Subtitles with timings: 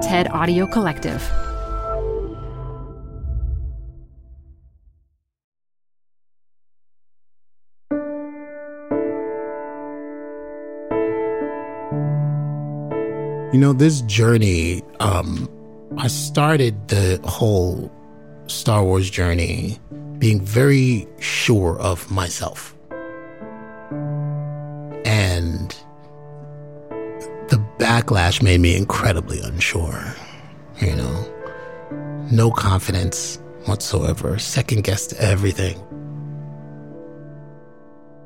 [0.00, 1.22] TED Audio Collective.
[13.52, 15.48] You know, this journey, um,
[15.98, 17.92] I started the whole
[18.46, 19.78] Star Wars journey
[20.18, 22.74] being very sure of myself.
[27.90, 30.14] Backlash made me incredibly unsure,
[30.78, 35.76] you know, no confidence whatsoever, second guessed everything.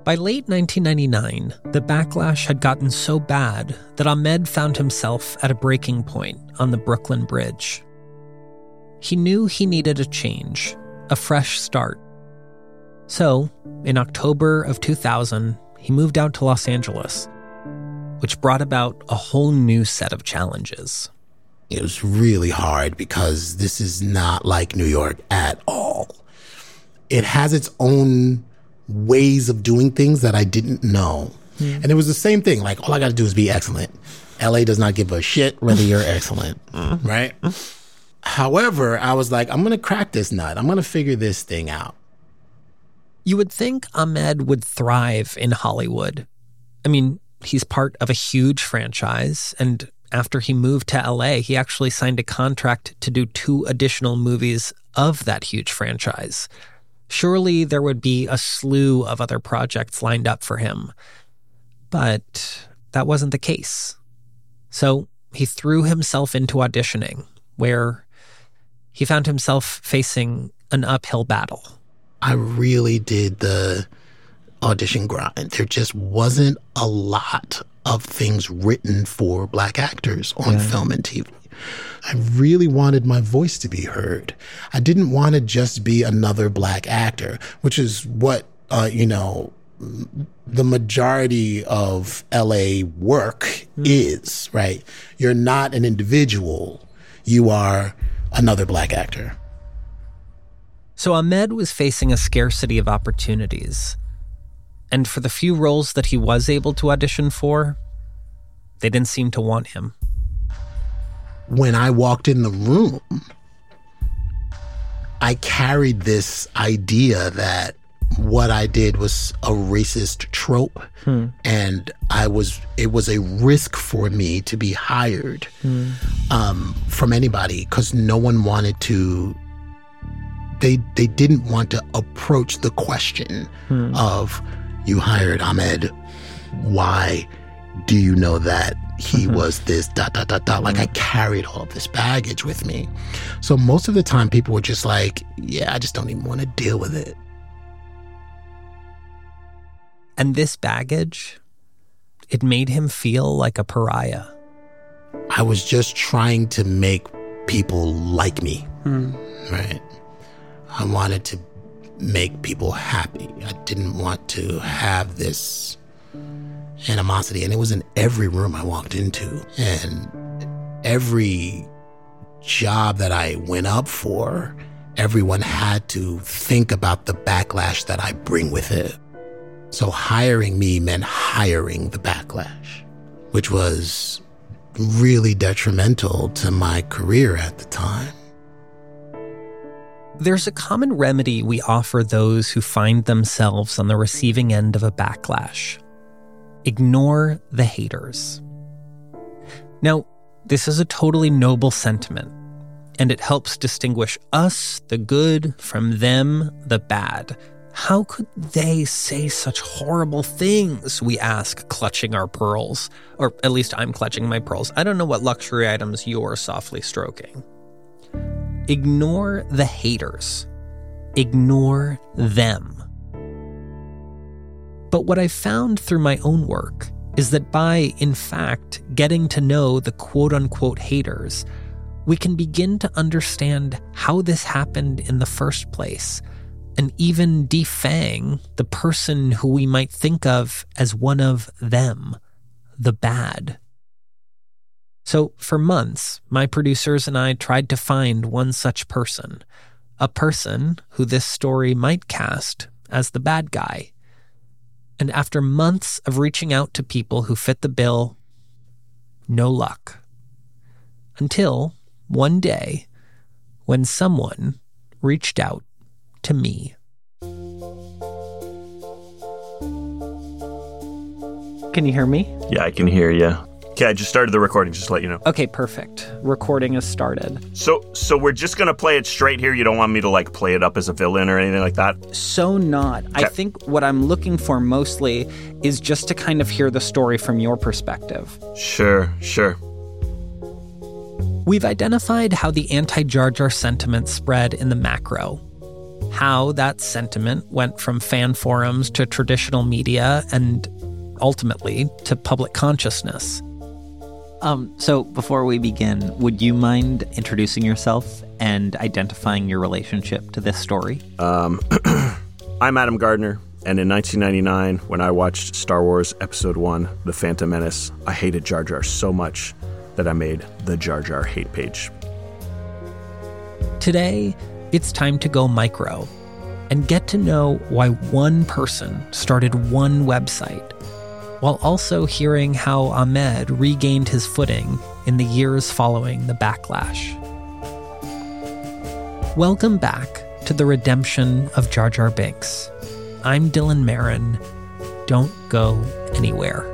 [0.04, 5.54] By late 1999, the backlash had gotten so bad that Ahmed found himself at a
[5.54, 7.82] breaking point on the Brooklyn Bridge.
[9.00, 10.76] He knew he needed a change,
[11.08, 11.98] a fresh start.
[13.06, 13.48] So,
[13.86, 17.30] in October of 2000, he moved out to Los Angeles,
[18.24, 21.10] which brought about a whole new set of challenges.
[21.68, 26.08] It was really hard because this is not like New York at all.
[27.10, 28.42] It has its own
[28.88, 31.32] ways of doing things that I didn't know.
[31.58, 31.82] Mm.
[31.82, 32.60] And it was the same thing.
[32.62, 33.94] Like, all I got to do is be excellent.
[34.42, 37.34] LA does not give a shit whether you're excellent, right?
[38.22, 40.56] However, I was like, I'm going to crack this nut.
[40.56, 41.94] I'm going to figure this thing out.
[43.22, 46.26] You would think Ahmed would thrive in Hollywood.
[46.86, 49.54] I mean, he's part of a huge franchise.
[49.58, 54.16] And after he moved to LA, he actually signed a contract to do two additional
[54.16, 56.48] movies of that huge franchise
[57.08, 60.92] surely there would be a slew of other projects lined up for him.
[61.90, 63.96] But that wasn't the case.
[64.70, 68.04] So he threw himself into auditioning, where
[68.92, 71.62] he found himself facing an uphill battle.
[72.20, 73.86] I really did the
[74.64, 75.50] audition grind.
[75.50, 80.58] There just wasn't a lot of things written for black actors on yeah.
[80.58, 81.28] film and TV.
[82.06, 84.34] I really wanted my voice to be heard.
[84.72, 89.52] I didn't want to just be another black actor, which is what, uh, you know,
[90.46, 93.84] the majority of LA work mm.
[93.84, 94.82] is, right?
[95.18, 96.86] You're not an individual.
[97.24, 97.94] You are
[98.32, 99.36] another black actor.
[100.96, 103.96] So Ahmed was facing a scarcity of opportunities.
[104.94, 107.76] And for the few roles that he was able to audition for,
[108.80, 109.94] they didn't seem to want him
[111.48, 113.00] when I walked in the room,
[115.20, 117.76] I carried this idea that
[118.16, 120.80] what I did was a racist trope.
[121.04, 121.26] Hmm.
[121.44, 125.90] And I was, it was a risk for me to be hired hmm.
[126.30, 129.34] um, from anybody because no one wanted to,
[130.60, 133.94] they, they didn't want to approach the question hmm.
[133.96, 134.40] of,
[134.84, 135.90] you hired Ahmed.
[136.62, 137.26] Why
[137.86, 139.34] do you know that he mm-hmm.
[139.34, 142.88] was this dot dot dot dot like i carried all of this baggage with me
[143.40, 146.40] so most of the time people were just like yeah i just don't even want
[146.40, 147.16] to deal with it
[150.16, 151.40] and this baggage
[152.30, 154.24] it made him feel like a pariah
[155.30, 157.06] i was just trying to make
[157.46, 159.12] people like me mm.
[159.50, 159.82] right
[160.70, 161.36] i wanted to
[161.98, 165.76] make people happy i didn't want to have this
[166.88, 167.44] animosity.
[167.44, 169.44] And it was in every room I walked into.
[169.58, 170.46] And
[170.84, 171.66] every
[172.42, 174.54] job that I went up for,
[174.96, 178.96] everyone had to think about the backlash that I bring with it.
[179.70, 182.84] So hiring me meant hiring the backlash,
[183.32, 184.20] which was
[184.78, 188.12] really detrimental to my career at the time.
[190.20, 194.84] There's a common remedy we offer those who find themselves on the receiving end of
[194.84, 195.78] a backlash
[196.64, 198.40] ignore the haters.
[199.82, 200.06] Now,
[200.46, 202.30] this is a totally noble sentiment,
[202.98, 207.36] and it helps distinguish us, the good, from them, the bad.
[207.72, 211.02] How could they say such horrible things?
[211.02, 212.88] We ask, clutching our pearls.
[213.18, 214.72] Or at least I'm clutching my pearls.
[214.76, 217.42] I don't know what luxury items you're softly stroking.
[218.66, 220.46] Ignore the haters,
[221.16, 222.82] ignore them.
[224.90, 226.88] But what I've found through my own work
[227.18, 231.44] is that by, in fact, getting to know the quote unquote haters,
[232.06, 236.22] we can begin to understand how this happened in the first place
[236.78, 242.16] and even defang the person who we might think of as one of them,
[242.78, 243.58] the bad.
[245.04, 249.44] So, for months, my producers and I tried to find one such person,
[250.00, 253.92] a person who this story might cast as the bad guy.
[254.98, 258.16] And after months of reaching out to people who fit the bill,
[259.28, 259.98] no luck.
[261.18, 261.74] Until
[262.08, 262.86] one day
[263.66, 264.58] when someone
[265.02, 265.62] reached out
[266.22, 266.76] to me.
[271.74, 272.26] Can you hear me?
[272.50, 273.36] Yeah, I can hear you.
[273.74, 275.18] Okay, I just started the recording, just to let you know.
[275.26, 276.08] Okay, perfect.
[276.22, 277.44] Recording has started.
[277.56, 279.52] So, so we're just gonna play it straight here.
[279.52, 281.74] You don't want me to like play it up as a villain or anything like
[281.74, 282.14] that.
[282.14, 283.02] So not.
[283.16, 285.28] I think what I'm looking for mostly
[285.64, 288.38] is just to kind of hear the story from your perspective.
[288.54, 289.56] Sure, sure.
[291.44, 295.40] We've identified how the anti Jar Jar sentiment spread in the macro,
[296.12, 300.68] how that sentiment went from fan forums to traditional media and
[301.20, 303.42] ultimately to public consciousness.
[304.42, 310.40] Um, so before we begin, would you mind introducing yourself and identifying your relationship to
[310.40, 311.00] this story?
[311.18, 311.60] Um,
[312.60, 317.48] I'm Adam Gardner, and in 1999, when I watched Star Wars Episode 1, The Phantom
[317.48, 319.54] Menace, I hated Jar Jar so much
[319.96, 321.90] that I made the Jar Jar hate page.
[323.80, 324.36] Today,
[324.72, 326.06] it's time to go micro
[326.70, 330.72] and get to know why one person started one website,
[331.44, 337.12] while also hearing how Ahmed regained his footing in the years following the backlash.
[339.36, 340.08] Welcome back
[340.46, 342.70] to the redemption of Jar Jar Binks.
[343.24, 344.38] I'm Dylan Marron.
[345.06, 345.78] Don't go
[346.14, 346.73] anywhere.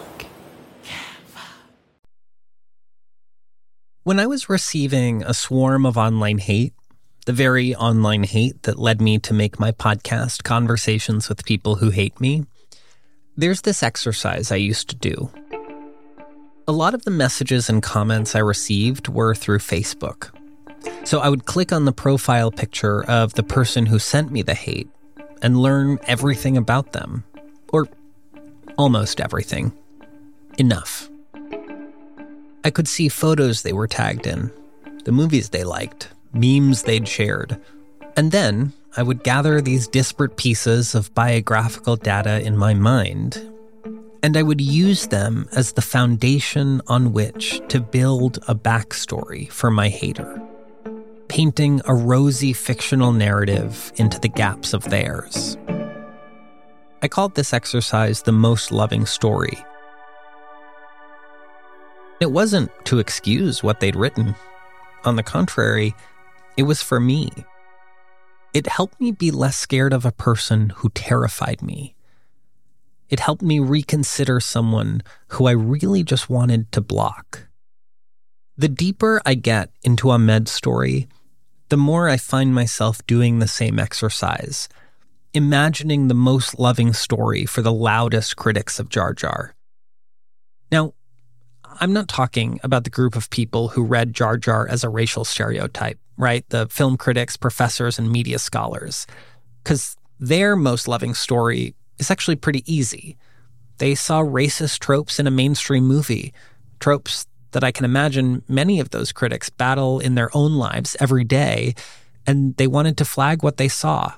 [4.03, 6.73] When I was receiving a swarm of online hate,
[7.27, 11.91] the very online hate that led me to make my podcast, Conversations with People Who
[11.91, 12.47] Hate Me,
[13.37, 15.31] there's this exercise I used to do.
[16.67, 20.35] A lot of the messages and comments I received were through Facebook.
[21.03, 24.55] So I would click on the profile picture of the person who sent me the
[24.55, 24.89] hate
[25.43, 27.23] and learn everything about them.
[27.71, 27.87] Or
[28.79, 29.71] almost everything.
[30.57, 31.07] Enough.
[32.63, 34.51] I could see photos they were tagged in,
[35.03, 37.59] the movies they liked, memes they'd shared.
[38.15, 43.41] And then I would gather these disparate pieces of biographical data in my mind,
[44.21, 49.71] and I would use them as the foundation on which to build a backstory for
[49.71, 50.39] my hater,
[51.29, 55.57] painting a rosy fictional narrative into the gaps of theirs.
[57.01, 59.65] I called this exercise the most loving story
[62.21, 64.35] it wasn't to excuse what they'd written.
[65.03, 65.95] On the contrary,
[66.55, 67.31] it was for me.
[68.53, 71.95] It helped me be less scared of a person who terrified me.
[73.09, 77.47] It helped me reconsider someone who I really just wanted to block.
[78.55, 81.07] The deeper I get into Ahmed's story,
[81.69, 84.69] the more I find myself doing the same exercise,
[85.33, 89.55] imagining the most loving story for the loudest critics of Jar Jar.
[90.71, 90.93] Now,
[91.79, 95.23] I'm not talking about the group of people who read Jar Jar as a racial
[95.23, 96.47] stereotype, right?
[96.49, 99.07] The film critics, professors, and media scholars.
[99.63, 103.17] Because their most loving story is actually pretty easy.
[103.77, 106.33] They saw racist tropes in a mainstream movie,
[106.79, 111.23] tropes that I can imagine many of those critics battle in their own lives every
[111.23, 111.75] day,
[112.25, 114.13] and they wanted to flag what they saw.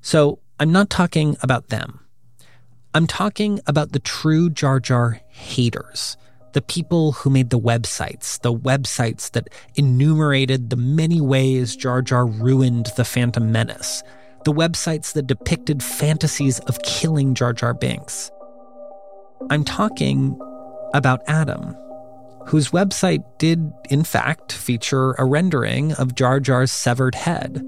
[0.00, 2.00] So I'm not talking about them.
[2.94, 6.16] I'm talking about the true Jar Jar haters
[6.54, 12.24] the people who made the websites, the websites that enumerated the many ways Jar Jar
[12.24, 14.04] ruined the Phantom Menace,
[14.44, 18.30] the websites that depicted fantasies of killing Jar Jar Binks.
[19.50, 20.38] I'm talking
[20.94, 21.76] about Adam,
[22.46, 27.66] whose website did, in fact, feature a rendering of Jar Jar's severed head.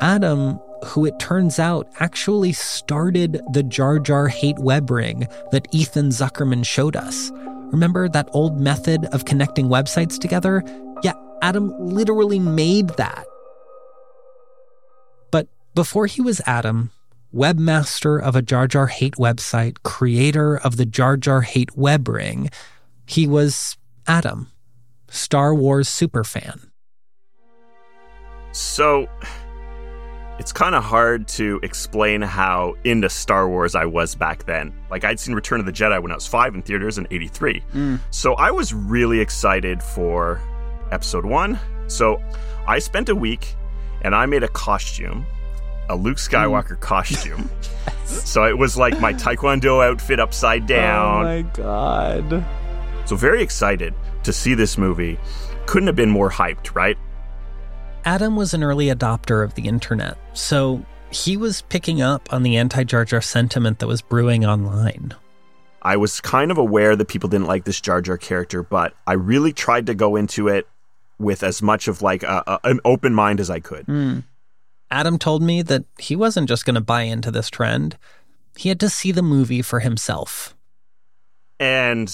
[0.00, 6.08] Adam, who it turns out actually started the Jar Jar hate web ring that Ethan
[6.08, 7.30] Zuckerman showed us.
[7.72, 10.62] Remember that old method of connecting websites together?
[11.02, 13.26] Yeah, Adam literally made that.
[15.30, 16.90] But before he was Adam,
[17.34, 22.50] webmaster of a Jar Jar Hate website, creator of the Jar Jar Hate web ring,
[23.06, 24.50] he was Adam,
[25.08, 26.70] Star Wars superfan.
[28.52, 29.08] So,
[30.40, 34.72] it's kind of hard to explain how into Star Wars I was back then.
[34.90, 37.62] Like, I'd seen Return of the Jedi when I was five in theaters in 83.
[37.74, 38.00] Mm.
[38.10, 40.40] So I was really excited for
[40.92, 41.58] episode one.
[41.88, 42.22] So
[42.66, 43.54] I spent a week
[44.00, 45.26] and I made a costume,
[45.90, 46.30] a Luke mm.
[46.30, 47.50] Skywalker costume.
[48.06, 51.20] So it was like my Taekwondo outfit upside oh down.
[51.20, 52.44] Oh my God.
[53.04, 53.94] So very excited
[54.24, 55.16] to see this movie.
[55.66, 56.98] Couldn't have been more hyped, right?
[58.04, 62.56] Adam was an early adopter of the internet, so he was picking up on the
[62.56, 65.14] anti Jar Jar sentiment that was brewing online.
[65.82, 69.14] I was kind of aware that people didn't like this Jar Jar character, but I
[69.14, 70.68] really tried to go into it
[71.18, 73.84] with as much of like a, a, an open mind as I could.
[73.86, 74.20] Hmm.
[74.90, 77.96] Adam told me that he wasn't just going to buy into this trend,
[78.56, 80.56] he had to see the movie for himself.
[81.60, 82.12] And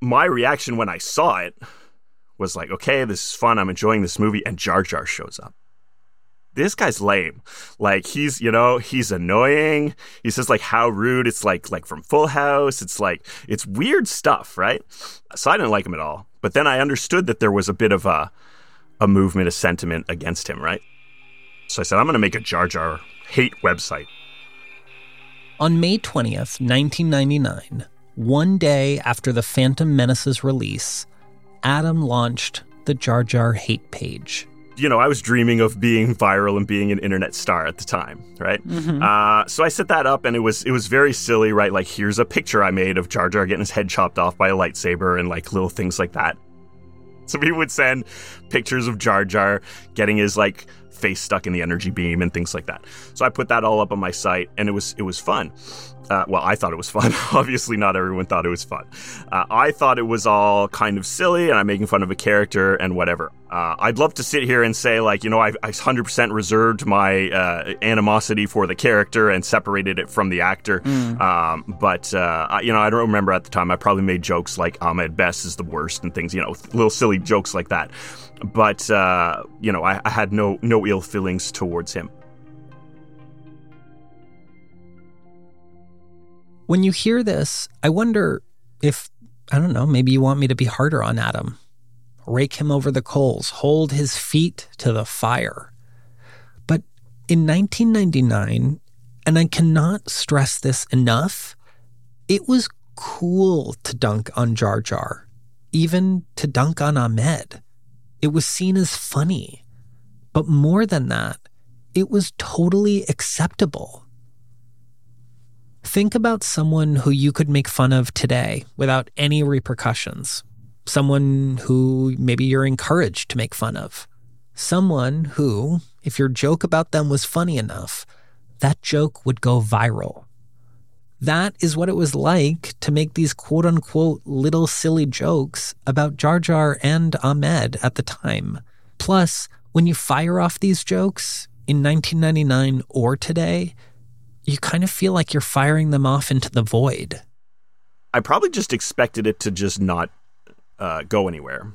[0.00, 1.54] my reaction when I saw it
[2.40, 3.58] was like, okay, this is fun.
[3.58, 4.44] I'm enjoying this movie.
[4.44, 5.54] And Jar Jar shows up.
[6.54, 7.42] This guy's lame.
[7.78, 9.94] Like he's, you know, he's annoying.
[10.24, 11.28] He says like how rude.
[11.28, 12.82] It's like like from Full House.
[12.82, 14.82] It's like it's weird stuff, right?
[15.36, 16.26] So I didn't like him at all.
[16.40, 18.32] But then I understood that there was a bit of a
[19.00, 20.82] a movement, a sentiment against him, right?
[21.68, 24.06] So I said, I'm going to make a Jar Jar hate website.
[25.60, 31.06] On May 20th, 1999, one day after The Phantom Menace's release,
[31.62, 34.46] Adam launched the Jar Jar hate page.
[34.76, 37.84] you know, I was dreaming of being viral and being an internet star at the
[37.84, 38.60] time, right?
[39.02, 41.70] Uh, so I set that up, and it was it was very silly, right?
[41.72, 44.48] Like, here's a picture I made of Jar Jar getting his head chopped off by
[44.48, 46.38] a lightsaber, and like little things like that.
[47.26, 48.04] So people would send
[48.48, 49.60] pictures of Jar Jar
[49.94, 52.82] getting his like face stuck in the energy beam and things like that.
[53.14, 55.52] So I put that all up on my site, and it was it was fun.
[56.10, 57.12] Uh, well, I thought it was fun.
[57.32, 58.84] Obviously, not everyone thought it was fun.
[59.30, 62.16] Uh, I thought it was all kind of silly, and I'm making fun of a
[62.16, 63.30] character and whatever.
[63.48, 66.84] Uh, I'd love to sit here and say, like, you know, I, I 100% reserved
[66.84, 70.82] my uh, animosity for the character and separated it from the actor.
[71.20, 73.70] Um, but, uh, I, you know, I don't remember at the time.
[73.70, 76.90] I probably made jokes like Ahmed Best is the worst and things, you know, little
[76.90, 77.90] silly jokes like that.
[78.44, 82.10] But, uh, you know, I, I had no, no ill feelings towards him.
[86.70, 88.44] When you hear this, I wonder
[88.80, 89.10] if,
[89.50, 91.58] I don't know, maybe you want me to be harder on Adam.
[92.28, 95.72] Rake him over the coals, hold his feet to the fire.
[96.68, 96.82] But
[97.26, 98.78] in 1999,
[99.26, 101.56] and I cannot stress this enough,
[102.28, 105.26] it was cool to dunk on Jar Jar,
[105.72, 107.64] even to dunk on Ahmed.
[108.22, 109.64] It was seen as funny.
[110.32, 111.40] But more than that,
[111.96, 114.06] it was totally acceptable.
[115.90, 120.44] Think about someone who you could make fun of today without any repercussions.
[120.86, 124.06] Someone who maybe you're encouraged to make fun of.
[124.54, 128.06] Someone who, if your joke about them was funny enough,
[128.60, 130.26] that joke would go viral.
[131.20, 136.16] That is what it was like to make these quote unquote little silly jokes about
[136.16, 138.60] Jar Jar and Ahmed at the time.
[138.98, 143.74] Plus, when you fire off these jokes in 1999 or today,
[144.50, 147.22] you kind of feel like you're firing them off into the void.
[148.12, 150.10] I probably just expected it to just not
[150.78, 151.72] uh, go anywhere.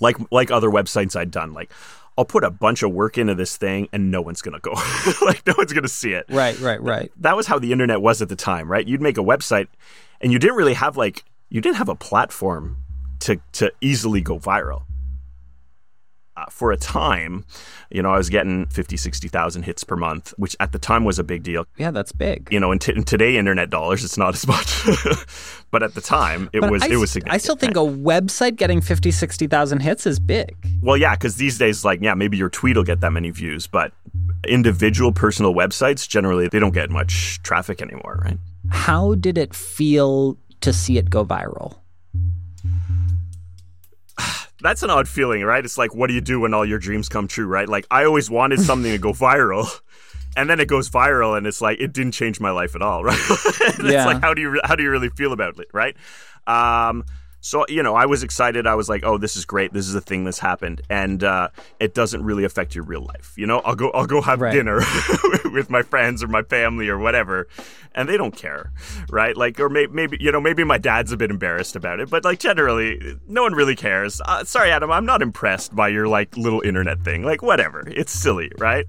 [0.00, 1.70] Like like other websites I'd done, like
[2.16, 4.72] I'll put a bunch of work into this thing and no one's gonna go.
[5.22, 6.26] like no one's gonna see it.
[6.28, 7.12] Right, right, right.
[7.18, 8.86] That was how the internet was at the time, right?
[8.86, 9.68] You'd make a website
[10.20, 12.78] and you didn't really have like you didn't have a platform
[13.20, 14.82] to to easily go viral.
[16.52, 17.44] For a time,
[17.90, 21.18] you know, I was getting 50, 60,000 hits per month, which at the time was
[21.18, 21.66] a big deal.
[21.76, 22.48] Yeah, that's big.
[22.52, 24.84] You know, in, t- in today internet dollars, it's not as much.
[25.72, 27.34] but at the time, it But was I, it was significant.
[27.34, 30.54] I still think a website getting 50, 60,000 hits is big.
[30.82, 33.66] Well, yeah, because these days, like, yeah, maybe your tweet will get that many views,
[33.66, 33.92] but
[34.46, 38.38] individual personal websites generally they don't get much traffic anymore, right?
[38.70, 41.78] How did it feel to see it go viral?
[44.62, 45.64] That's an odd feeling, right?
[45.64, 47.68] It's like, what do you do when all your dreams come true, right?
[47.68, 49.68] Like, I always wanted something to go viral.
[50.34, 53.04] And then it goes viral, and it's like it didn't change my life at all,
[53.10, 53.18] right?
[53.28, 54.06] it's Yeah.
[54.06, 55.94] like how do you how do you really feel about it, right?
[56.46, 57.04] Um,
[57.42, 58.66] so you know, I was excited.
[58.66, 59.74] I was like, "Oh, this is great.
[59.74, 63.34] This is a thing that's happened," and uh, it doesn't really affect your real life.
[63.36, 64.52] You know, I'll go I'll go have Right.
[64.52, 64.80] dinner
[65.52, 67.48] with my friends or my family or whatever,
[67.94, 68.72] and they don't care,
[69.10, 69.36] right?
[69.36, 72.24] Like, or maybe maybe you know maybe my dad's a bit embarrassed about it, but
[72.24, 74.20] like generally, no one really cares.
[74.24, 77.22] Uh, sorry, Adam, I'm not impressed by your like little internet thing.
[77.24, 78.86] Like, whatever, it's silly, right?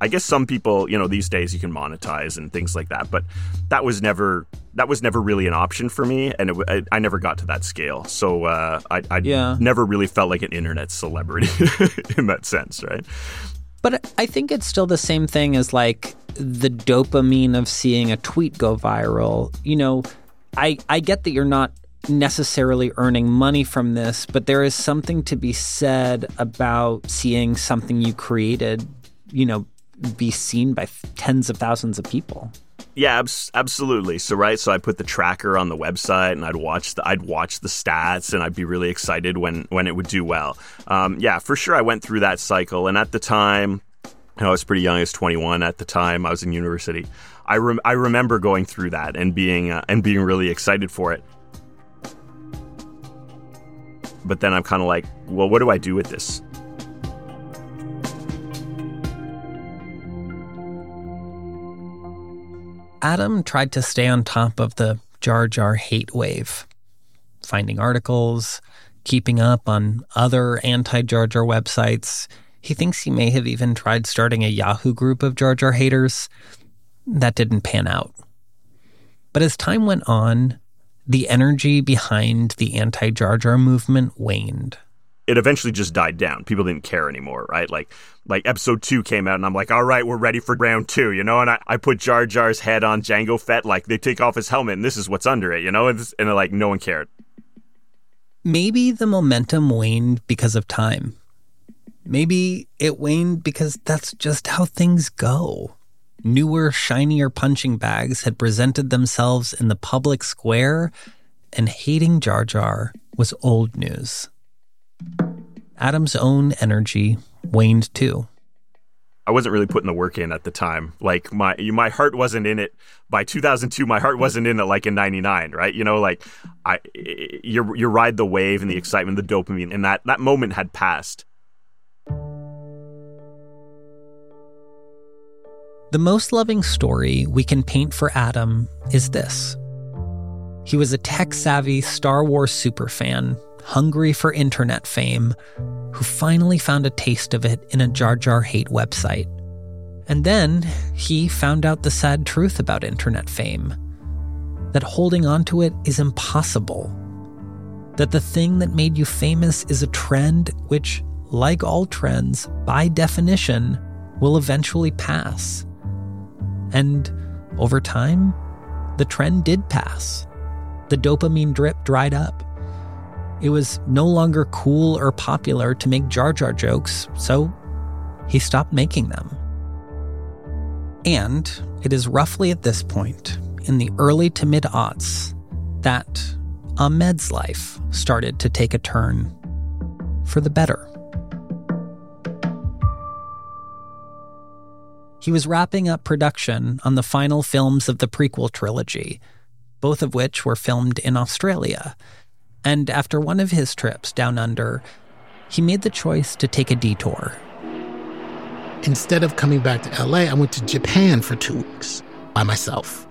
[0.00, 3.10] I guess some people, you know, these days you can monetize and things like that,
[3.10, 3.24] but
[3.68, 6.98] that was never that was never really an option for me, and it, I, I
[7.00, 8.04] never got to that scale.
[8.04, 9.56] So uh, I, I Yeah.
[9.58, 11.48] never really felt like an internet celebrity
[12.16, 13.04] in that sense, right?
[13.82, 18.16] But I think it's still the same thing as like the dopamine of seeing a
[18.18, 19.52] tweet go viral.
[19.64, 20.02] You know,
[20.56, 21.72] I I get that you're not
[22.08, 28.00] necessarily earning money from this, but there is something to be said about seeing something
[28.00, 28.86] you created,
[29.32, 29.66] you know,
[30.16, 30.86] be seen by
[31.16, 32.50] tens of thousands of people.
[32.94, 34.18] Yeah, abs- absolutely.
[34.18, 37.22] So right, so I put the tracker on the website, and I'd watch the I'd
[37.22, 40.58] watch the stats, and I'd be really excited when when it would do well.
[40.88, 43.82] Um, yeah, for sure, I went through that cycle, and at the time,
[44.36, 44.96] I was pretty young.
[44.96, 46.26] I was 21 at the time.
[46.26, 47.06] I was in university.
[47.46, 51.12] I rem- I remember going through that and being uh, and being really excited for
[51.12, 51.22] it.
[54.24, 56.42] But then I'm kind of like, well, what do I do with this?
[63.02, 66.66] Adam tried to stay on top of the Jar Jar hate wave,
[67.46, 68.60] finding articles,
[69.04, 72.26] keeping up on other anti Jar Jar websites.
[72.60, 76.28] He thinks he may have even tried starting a Yahoo group of Jar Jar haters.
[77.06, 78.14] That didn't pan out.
[79.32, 80.58] But as time went on,
[81.06, 84.76] the energy behind the anti Jar Jar movement waned
[85.28, 86.42] it eventually just died down.
[86.42, 87.70] People didn't care anymore, right?
[87.70, 87.92] Like
[88.26, 91.12] like episode two came out and I'm like, all right, we're ready for round two,
[91.12, 91.40] you know?
[91.40, 94.48] And I, I put Jar Jar's head on Jango Fett, like they take off his
[94.48, 95.88] helmet and this is what's under it, you know?
[95.88, 97.08] And, and like no one cared.
[98.42, 101.16] Maybe the momentum waned because of time.
[102.06, 105.74] Maybe it waned because that's just how things go.
[106.24, 110.90] Newer, shinier punching bags had presented themselves in the public square,
[111.52, 114.30] and hating Jar Jar was old news.
[115.78, 118.28] Adam's own energy waned too.
[119.26, 120.94] I wasn't really putting the work in at the time.
[121.00, 122.74] Like my my heart wasn't in it
[123.10, 123.84] by 2002.
[123.84, 125.74] My heart wasn't in it like in '99, right?
[125.74, 126.24] You know, like
[126.64, 130.54] I you you ride the wave and the excitement, the dopamine, and that that moment
[130.54, 131.26] had passed.
[135.90, 139.56] The most loving story we can paint for Adam is this.
[140.64, 145.34] He was a tech savvy Star Wars superfan hungry for internet fame,
[145.92, 149.28] who finally found a taste of it in a Jar Jar Hate website.
[150.08, 153.74] And then he found out the sad truth about internet fame
[154.72, 156.90] that holding onto it is impossible.
[157.96, 162.88] That the thing that made you famous is a trend which, like all trends, by
[162.88, 163.78] definition,
[164.18, 165.66] will eventually pass.
[166.72, 167.12] And
[167.58, 168.32] over time,
[168.96, 170.26] the trend did pass.
[170.88, 172.47] The dopamine drip dried up.
[173.40, 177.52] It was no longer cool or popular to make Jar Jar jokes, so
[178.28, 179.36] he stopped making them.
[181.04, 181.50] And
[181.82, 185.34] it is roughly at this point, in the early to mid aughts,
[185.82, 186.34] that
[186.78, 189.32] Ahmed's life started to take a turn
[190.26, 190.84] for the better.
[195.20, 199.20] He was wrapping up production on the final films of the prequel trilogy,
[199.80, 201.94] both of which were filmed in Australia
[202.64, 204.82] and after one of his trips down under,
[205.50, 207.32] he made the choice to take a detour.
[208.84, 212.02] Instead of coming back to LA, I went to Japan for two weeks
[212.34, 213.06] by myself.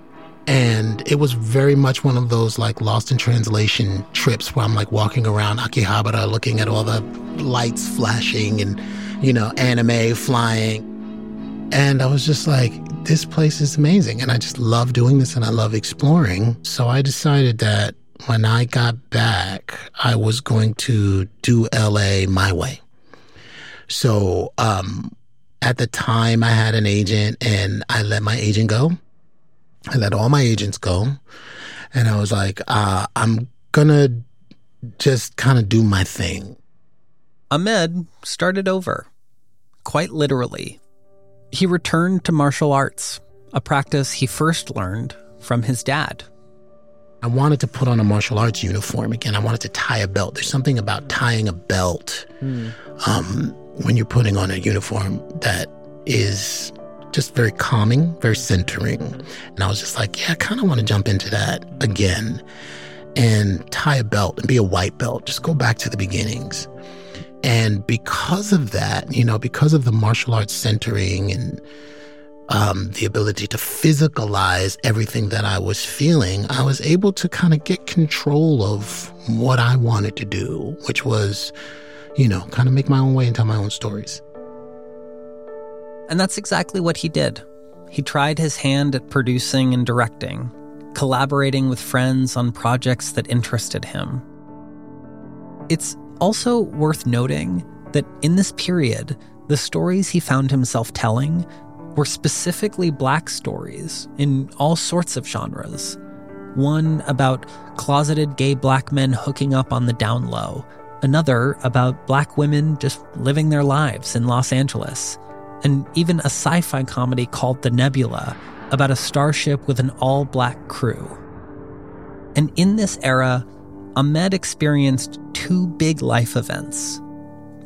[0.47, 4.75] And it was very much one of those like lost in translation trips where I'm
[4.75, 7.01] like walking around Akihabara looking at all the
[7.41, 8.81] lights flashing and,
[9.21, 10.85] you know, anime flying.
[11.73, 12.71] And I was just like,
[13.03, 14.21] this place is amazing.
[14.21, 16.55] And I just love doing this and I love exploring.
[16.63, 22.51] So I decided that when I got back, I was going to do LA my
[22.51, 22.81] way.
[23.87, 25.15] So, um,
[25.61, 28.91] at the time, I had an agent and I let my agent go.
[29.89, 31.07] I let all my agents go.
[31.93, 34.09] And I was like, uh, I'm gonna
[34.99, 36.57] just kind of do my thing.
[37.49, 39.07] Ahmed started over,
[39.83, 40.79] quite literally.
[41.51, 43.19] He returned to martial arts,
[43.53, 46.23] a practice he first learned from his dad,
[47.23, 49.35] I wanted to put on a martial arts uniform again.
[49.35, 50.35] I wanted to tie a belt.
[50.35, 52.71] There's something about tying a belt mm.
[53.07, 53.51] um,
[53.83, 55.67] when you're putting on a uniform that
[56.05, 56.71] is
[57.11, 59.01] just very calming, very centering.
[59.01, 62.43] And I was just like, yeah, I kind of want to jump into that again
[63.15, 65.25] and tie a belt and be a white belt.
[65.25, 66.67] Just go back to the beginnings.
[67.43, 71.59] And because of that, you know, because of the martial arts centering and
[72.49, 77.53] um, the ability to physicalize everything that I was feeling, I was able to kind
[77.53, 81.51] of get control of what I wanted to do, which was,
[82.15, 84.21] you know, kind of make my own way and tell my own stories.
[86.09, 87.41] And that's exactly what he did.
[87.89, 90.49] He tried his hand at producing and directing,
[90.93, 94.21] collaborating with friends on projects that interested him.
[95.69, 101.45] It's also worth noting that in this period, the stories he found himself telling
[101.97, 105.97] were specifically black stories in all sorts of genres.
[106.55, 110.63] One about closeted gay black men hooking up on the down low,
[111.01, 115.17] another about black women just living their lives in Los Angeles,
[115.63, 118.37] and even a sci fi comedy called The Nebula
[118.71, 121.07] about a starship with an all black crew.
[122.35, 123.45] And in this era,
[123.95, 127.01] Ahmed experienced two big life events.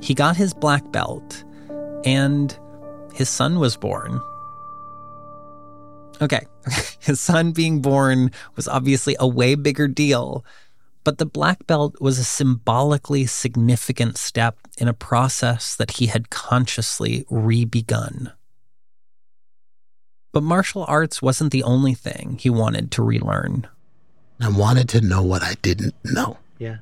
[0.01, 1.43] He got his black belt,
[2.05, 2.57] and
[3.13, 4.21] his son was born.
[6.21, 6.45] Okay,
[6.99, 10.45] his son being born was obviously a way bigger deal,
[11.03, 16.29] but the black belt was a symbolically significant step in a process that he had
[16.29, 18.31] consciously re-begun.
[20.31, 23.67] But martial arts wasn't the only thing he wanted to relearn.
[24.39, 26.37] I wanted to know what I didn't know.
[26.57, 26.77] Yeah.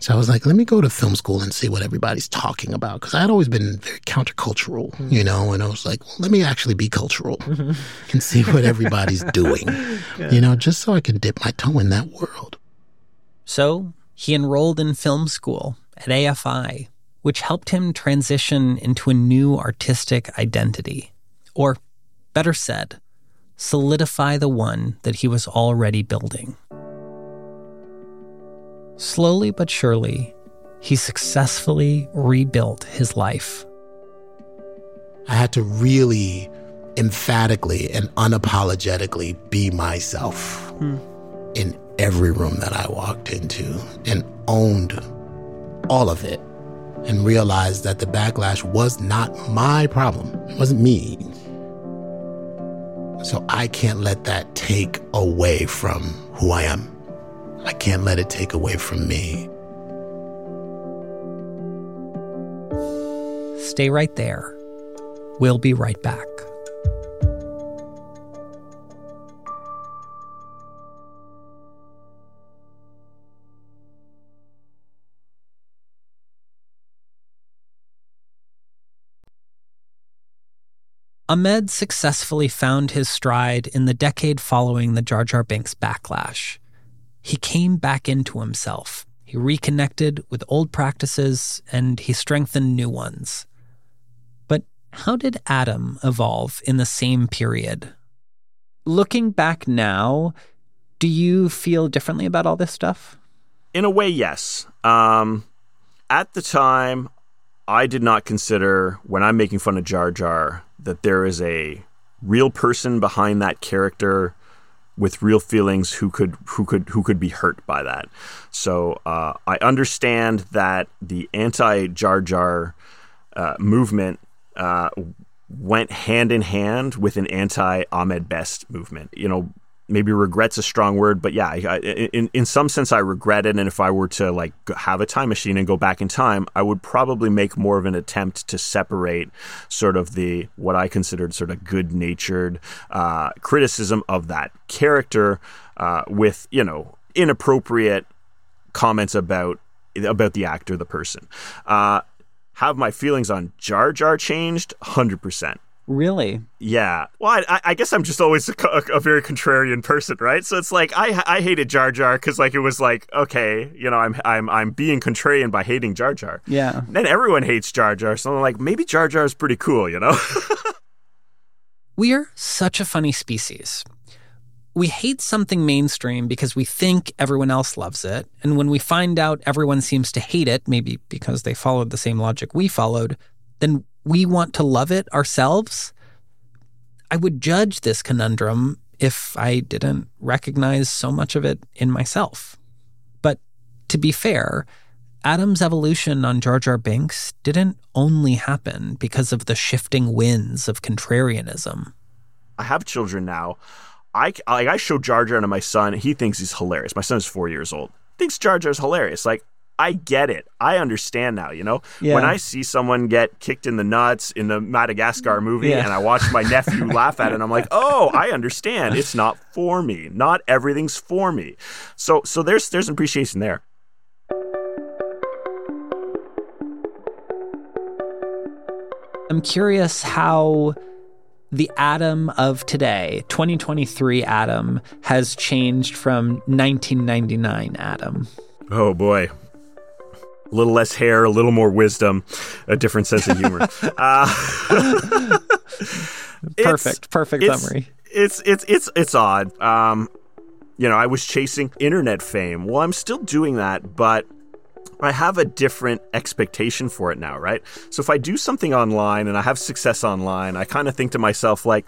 [0.00, 2.72] So I was like, let me go to film school and see what everybody's talking
[2.72, 3.00] about.
[3.00, 5.08] Cause I had always been very countercultural, mm-hmm.
[5.12, 7.72] you know, and I was like, well, let me actually be cultural mm-hmm.
[8.12, 9.66] and see what everybody's doing,
[10.18, 10.30] yeah.
[10.30, 12.58] you know, just so I can dip my toe in that world.
[13.44, 16.88] So he enrolled in film school at AFI,
[17.22, 21.12] which helped him transition into a new artistic identity.
[21.54, 21.76] Or,
[22.34, 23.00] better said,
[23.56, 26.56] solidify the one that he was already building.
[28.98, 30.34] Slowly but surely,
[30.80, 33.64] he successfully rebuilt his life.
[35.28, 36.50] I had to really
[36.96, 40.96] emphatically and unapologetically be myself hmm.
[41.54, 45.00] in every room that I walked into and owned
[45.88, 46.40] all of it
[47.04, 50.34] and realized that the backlash was not my problem.
[50.48, 51.18] It wasn't me.
[53.24, 56.02] So I can't let that take away from
[56.34, 56.97] who I am.
[57.68, 59.46] I can't let it take away from me.
[63.60, 64.56] Stay right there.
[65.38, 66.26] We'll be right back.
[81.28, 86.56] Ahmed successfully found his stride in the decade following the Jar Jar Binks backlash
[87.28, 89.06] he came back into himself.
[89.26, 93.46] He reconnected with old practices and he strengthened new ones.
[94.46, 94.62] But
[94.94, 97.92] how did Adam evolve in the same period?
[98.86, 100.32] Looking back now,
[100.98, 103.18] do you feel differently about all this stuff?
[103.74, 104.66] In a way, yes.
[104.82, 105.44] Um,
[106.08, 107.10] at the time,
[107.68, 111.84] I did not consider, when I'm making fun of Jar Jar, that there is a
[112.22, 114.34] real person behind that character
[114.98, 118.08] with real feelings who could who could who could be hurt by that.
[118.50, 122.74] So uh, I understand that the anti Jar Jar
[123.34, 124.18] uh, movement
[124.56, 124.90] uh,
[125.48, 129.10] went hand in hand with an anti Ahmed Best movement.
[129.16, 129.50] You know,
[129.88, 133.56] maybe regret's a strong word, but yeah, I, in in some sense, I regret it.
[133.58, 136.46] And if I were to like have a time machine and go back in time,
[136.54, 139.30] I would probably make more of an attempt to separate
[139.68, 145.40] sort of the what I considered sort of good natured uh, criticism of that character
[145.78, 148.06] uh, with you know inappropriate
[148.72, 149.58] comments about
[149.96, 151.26] about the actor, the person.
[151.66, 152.02] Uh,
[152.54, 154.74] have my feelings on Jar Jar changed?
[154.82, 155.60] Hundred percent.
[155.88, 156.42] Really?
[156.58, 157.06] Yeah.
[157.18, 158.52] Well, I, I guess I'm just always a,
[158.92, 160.44] a, very contrarian person, right?
[160.44, 163.88] So it's like I I hated Jar Jar because like it was like okay, you
[163.88, 166.42] know, I'm I'm I'm being contrarian by hating Jar Jar.
[166.46, 166.82] Yeah.
[166.90, 169.98] then everyone hates Jar Jar, so I'm like maybe Jar Jar is pretty cool, you
[169.98, 170.14] know.
[171.96, 173.82] We're such a funny species.
[174.74, 179.18] We hate something mainstream because we think everyone else loves it, and when we find
[179.18, 183.16] out everyone seems to hate it, maybe because they followed the same logic we followed,
[183.60, 185.92] then we want to love it ourselves,
[187.10, 192.56] I would judge this conundrum if I didn't recognize so much of it in myself.
[193.22, 193.38] But
[193.88, 194.66] to be fair,
[195.24, 200.82] Adam's evolution on Jar Jar Binks didn't only happen because of the shifting winds of
[200.82, 201.92] contrarianism.
[202.58, 203.56] I have children now.
[204.14, 205.92] I, I, show Jar Jar to my son.
[205.92, 206.96] He thinks he's hilarious.
[206.96, 207.92] My son is four years old.
[208.16, 209.26] Thinks Jar Jar's hilarious.
[209.26, 209.44] Like
[209.78, 210.48] I get it.
[210.60, 211.82] I understand now, you know?
[212.00, 212.14] Yeah.
[212.14, 215.84] When I see someone get kicked in the nuts in the Madagascar movie yeah.
[215.84, 218.96] and I watch my nephew laugh at it and I'm like, "Oh, I understand.
[218.96, 220.08] It's not for me.
[220.12, 221.56] Not everything's for me."
[221.94, 223.62] So so there's there's appreciation there.
[229.30, 230.74] I'm curious how
[231.52, 238.26] the Adam of today, 2023 Adam, has changed from 1999 Adam.
[238.70, 239.28] Oh boy.
[240.50, 242.24] A little less hair, a little more wisdom,
[242.66, 243.60] a different sense of humor.
[243.98, 244.26] uh,
[246.56, 247.88] perfect, perfect it's, summary.
[248.10, 249.58] It's it's it's it's odd.
[249.60, 250.08] Um,
[250.76, 252.64] you know, I was chasing internet fame.
[252.64, 254.26] Well, I'm still doing that, but
[255.00, 257.62] I have a different expectation for it now, right?
[257.90, 261.12] So if I do something online and I have success online, I kind of think
[261.12, 261.86] to myself like,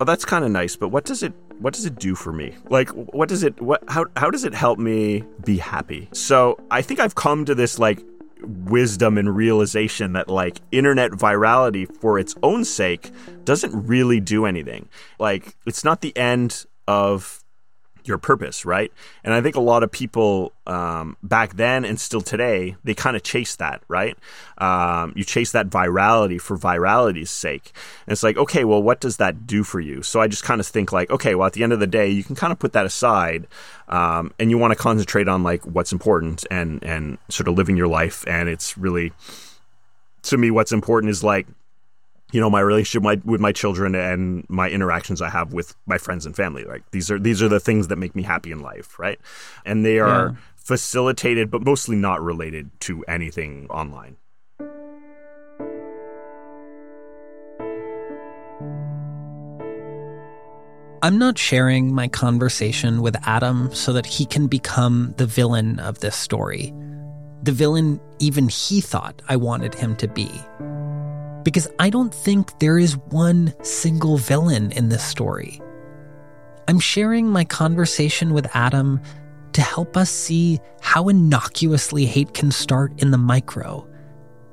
[0.00, 2.56] "Oh, that's kind of nice, but what does it what does it do for me?
[2.70, 6.82] Like what does it what how how does it help me be happy?" So, I
[6.82, 8.02] think I've come to this like
[8.42, 13.10] wisdom and realization that like internet virality for its own sake
[13.44, 14.88] doesn't really do anything.
[15.18, 17.42] Like it's not the end of
[18.04, 18.92] your purpose, right?
[19.24, 23.16] And I think a lot of people um, back then and still today, they kind
[23.16, 24.16] of chase that, right?
[24.58, 27.72] Um, you chase that virality for virality's sake.
[28.06, 30.02] And it's like, okay, well, what does that do for you?
[30.02, 32.08] So I just kind of think like, okay, well, at the end of the day,
[32.08, 33.46] you can kind of put that aside,
[33.88, 37.76] um, and you want to concentrate on like what's important and and sort of living
[37.76, 38.24] your life.
[38.26, 39.12] And it's really,
[40.22, 41.46] to me, what's important is like
[42.32, 45.98] you know my relationship my, with my children and my interactions I have with my
[45.98, 46.64] friends and family.
[46.64, 49.18] Like these are these are the things that make me happy in life, right?
[49.64, 50.36] And they are yeah.
[50.56, 54.16] facilitated, but mostly not related to anything online.
[61.02, 66.00] I'm not sharing my conversation with Adam so that he can become the villain of
[66.00, 66.74] this story.
[67.42, 70.30] The villain even he thought I wanted him to be
[71.42, 75.60] because I don't think there is one single villain in this story.
[76.68, 79.00] I'm sharing my conversation with Adam
[79.52, 83.86] to help us see how innocuously hate can start in the micro,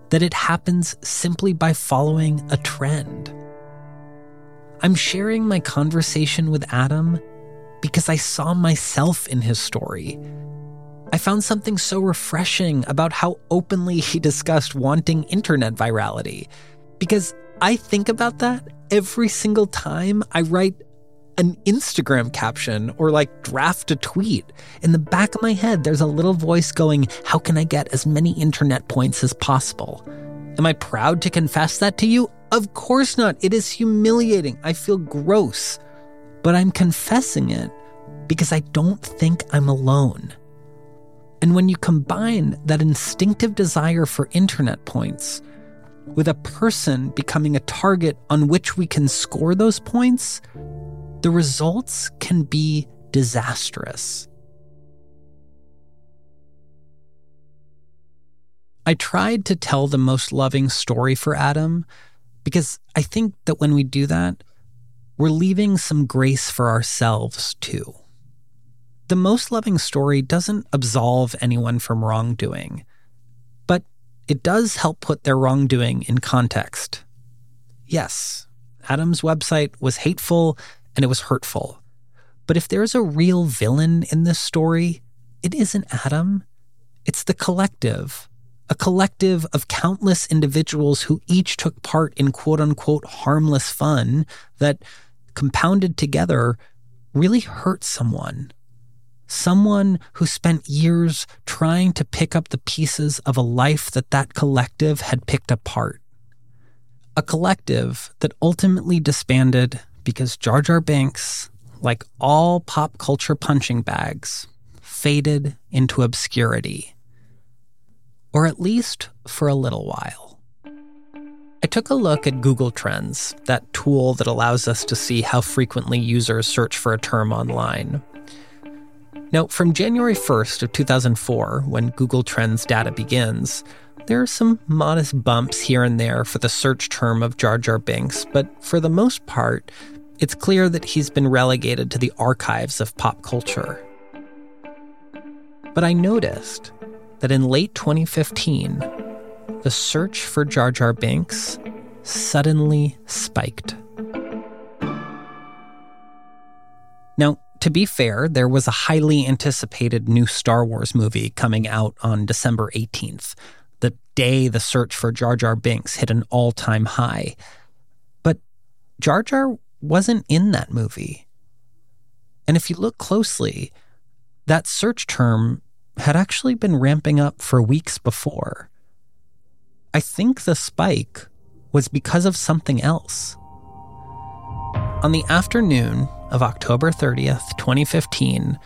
[0.09, 3.33] that it happens simply by following a trend.
[4.81, 7.19] I'm sharing my conversation with Adam
[7.81, 10.19] because I saw myself in his story
[11.13, 16.47] I found something so refreshing about how openly he discussed wanting internet virality
[16.99, 20.75] because I think about that every single time I write
[21.37, 24.51] an Instagram caption or like draft a tweet.
[24.81, 27.93] In the back of my head, there's a little voice going, How can I get
[27.93, 30.03] as many internet points as possible?
[30.57, 32.31] Am I proud to confess that to you?
[32.51, 33.35] Of course not.
[33.41, 34.57] It is humiliating.
[34.63, 35.79] I feel gross.
[36.41, 37.71] But I'm confessing it
[38.27, 40.33] because I don't think I'm alone.
[41.41, 45.41] And when you combine that instinctive desire for internet points
[46.15, 50.41] with a person becoming a target on which we can score those points,
[51.21, 54.27] the results can be disastrous.
[58.85, 61.85] I tried to tell the most loving story for Adam
[62.43, 64.43] because I think that when we do that,
[65.17, 67.93] we're leaving some grace for ourselves too.
[69.09, 72.85] The most loving story doesn't absolve anyone from wrongdoing
[74.27, 77.03] it does help put their wrongdoing in context.
[77.85, 78.47] Yes,
[78.89, 80.57] Adam's website was hateful
[80.95, 81.81] and it was hurtful.
[82.45, 85.01] But if there's a real villain in this story,
[85.43, 86.43] it isn't Adam.
[87.05, 88.27] It's the collective,
[88.69, 94.25] a collective of countless individuals who each took part in quote unquote harmless fun
[94.59, 94.83] that,
[95.35, 96.57] compounded together,
[97.13, 98.51] really hurt someone
[99.27, 104.33] someone who spent years trying to pick up the pieces of a life that that
[104.33, 106.01] collective had picked apart.
[107.15, 111.49] A collective that ultimately disbanded because Jar Jar Binks,
[111.81, 114.47] like all pop culture punching bags,
[114.81, 116.95] faded into obscurity.
[118.33, 120.39] Or at least for a little while.
[121.63, 125.41] I took a look at Google Trends, that tool that allows us to see how
[125.41, 128.01] frequently users search for a term online.
[129.31, 133.63] Now, from January 1st of 2004, when Google Trends data begins,
[134.07, 137.77] there are some modest bumps here and there for the search term of Jar Jar
[137.77, 139.69] Binks, but for the most part,
[140.19, 143.85] it's clear that he's been relegated to the archives of pop culture.
[145.73, 146.71] But I noticed
[147.19, 148.79] that in late 2015,
[149.61, 151.59] the search for Jar Jar Binks
[152.03, 153.75] suddenly spiked.
[157.17, 161.95] Now, to be fair, there was a highly anticipated new Star Wars movie coming out
[162.01, 163.35] on December 18th,
[163.79, 167.35] the day the search for Jar Jar Binks hit an all time high.
[168.23, 168.37] But
[168.99, 171.27] Jar Jar wasn't in that movie.
[172.47, 173.71] And if you look closely,
[174.45, 175.61] that search term
[175.97, 178.69] had actually been ramping up for weeks before.
[179.93, 181.27] I think the spike
[181.71, 183.35] was because of something else.
[185.03, 188.57] On the afternoon of October 30th, 2015,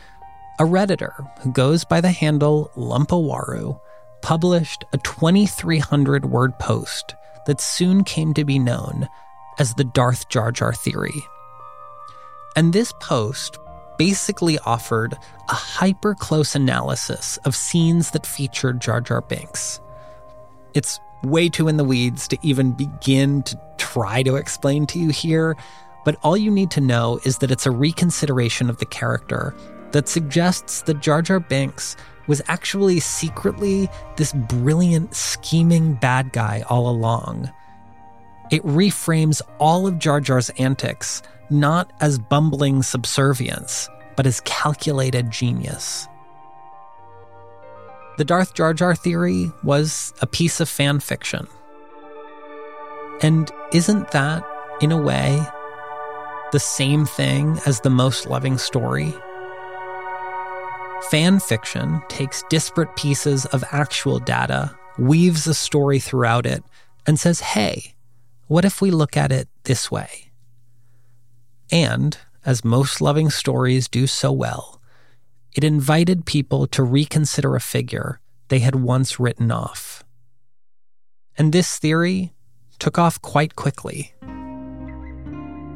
[0.60, 3.78] a Redditor who goes by the handle Lumpawarroo
[4.22, 7.16] published a 2,300 word post
[7.48, 9.10] that soon came to be known
[9.60, 11.22] as the Darth Jar Jar theory.
[12.56, 13.58] And this post
[13.98, 15.14] basically offered
[15.50, 19.82] a hyper close analysis of scenes that featured Jar Jar Binks.
[20.74, 25.10] It's way too in the weeds to even begin to try to explain to you
[25.10, 25.58] here,
[26.04, 29.56] but all you need to know is that it's a reconsideration of the character
[29.92, 31.96] that suggests that Jar Jar Binks
[32.28, 37.52] was actually secretly this brilliant, scheming bad guy all along.
[38.52, 46.08] It reframes all of Jar Jar's antics not as bumbling subservience, but as calculated genius.
[48.18, 51.48] The Darth Jar Jar theory was a piece of fan fiction.
[53.22, 54.44] And isn't that,
[54.80, 55.42] in a way,
[56.52, 59.14] the same thing as the most loving story?
[61.10, 66.64] Fan fiction takes disparate pieces of actual data, weaves a story throughout it,
[67.08, 67.96] and says, hey,
[68.48, 70.32] what if we look at it this way?
[71.72, 74.82] And, as most loving stories do so well,
[75.56, 80.04] it invited people to reconsider a figure they had once written off.
[81.38, 82.34] And this theory
[82.80, 84.14] took off quite quickly.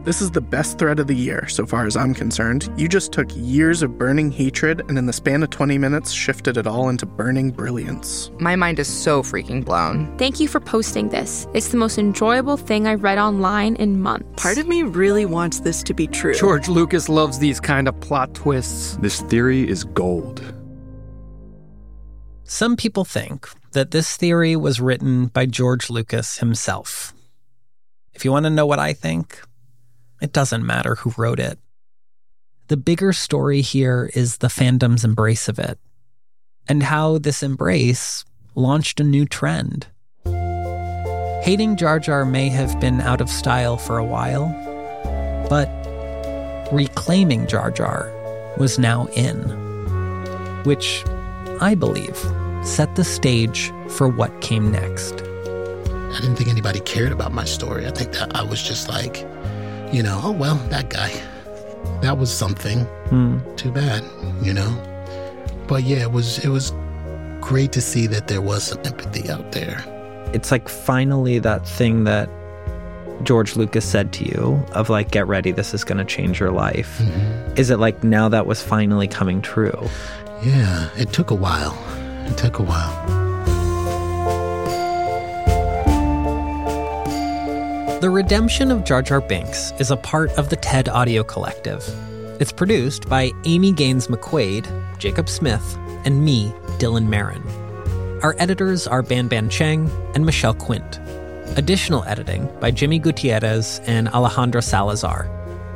[0.06, 2.72] This is the best thread of the year, so far as I'm concerned.
[2.78, 6.58] You just took years of burning hatred and in the span of 20 minutes shifted
[6.58, 8.30] it all into burning brilliance.
[8.40, 10.16] My mind is so freaking blown.
[10.20, 11.48] Thank you for posting this.
[11.56, 14.28] It's the most enjoyable thing I've read online in months.
[14.40, 16.36] Part of me really wants this to be true.
[16.36, 18.98] George Lucas loves these kind of plot twists.
[18.98, 20.44] This theory is gold.
[22.44, 27.12] Some people think that this theory was written by George Lucas himself.
[28.14, 29.42] If you want to know what I think,
[30.22, 31.60] it doesn't matter who wrote it.
[32.68, 35.78] The bigger story here is the fandom's embrace of it,
[36.68, 38.26] and how this embrace
[38.56, 39.88] launched a new trend.
[41.44, 44.48] Hating Jar Jar may have been out of style for a while,
[45.48, 45.70] but
[46.72, 48.12] reclaiming Jar Jar
[48.58, 49.42] was now in,
[50.64, 51.04] which
[51.62, 52.18] I believe
[52.64, 55.22] set the stage for what came next.
[55.22, 57.86] I didn't think anybody cared about my story.
[57.86, 59.18] I think that I was just like,
[59.92, 61.12] you know, oh, well, that guy.
[62.02, 62.80] That was something.
[63.10, 63.40] Hmm.
[63.56, 64.04] Too bad,
[64.42, 64.72] you know?
[65.68, 66.72] But yeah, it was it was
[67.42, 69.84] great to see that there was some empathy out there.
[70.34, 72.30] It's like finally that thing that
[73.24, 76.52] George Lucas said to you of like, get ready, this is going to change your
[76.52, 77.00] life.
[77.00, 77.58] Mm-hmm.
[77.58, 79.90] Is it like now that was finally coming true?
[80.44, 81.78] Yeah, it took a while.
[82.28, 83.25] It took a while.
[88.06, 91.84] The Redemption of Jar Jar Binks is a part of the TED Audio Collective.
[92.40, 94.68] It's produced by Amy Gaines McQuaid,
[95.00, 97.42] Jacob Smith, and me, Dylan Marron.
[98.22, 101.00] Our editors are Banban Cheng and Michelle Quint.
[101.58, 105.28] Additional editing by Jimmy Gutierrez and Alejandro Salazar.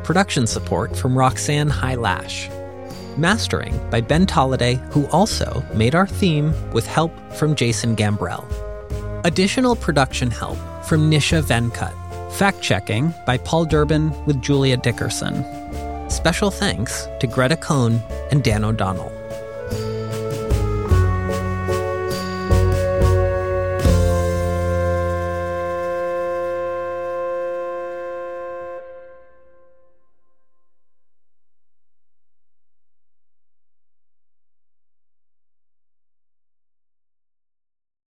[0.03, 2.47] Production support from Roxanne Hai Lash.
[3.17, 8.45] Mastering by Ben Tolliday, who also made our theme with help from Jason Gambrell.
[9.25, 11.95] Additional production help from Nisha Venkat.
[12.31, 15.43] Fact checking by Paul Durbin with Julia Dickerson.
[16.09, 19.18] Special thanks to Greta Cohn and Dan O'Donnell.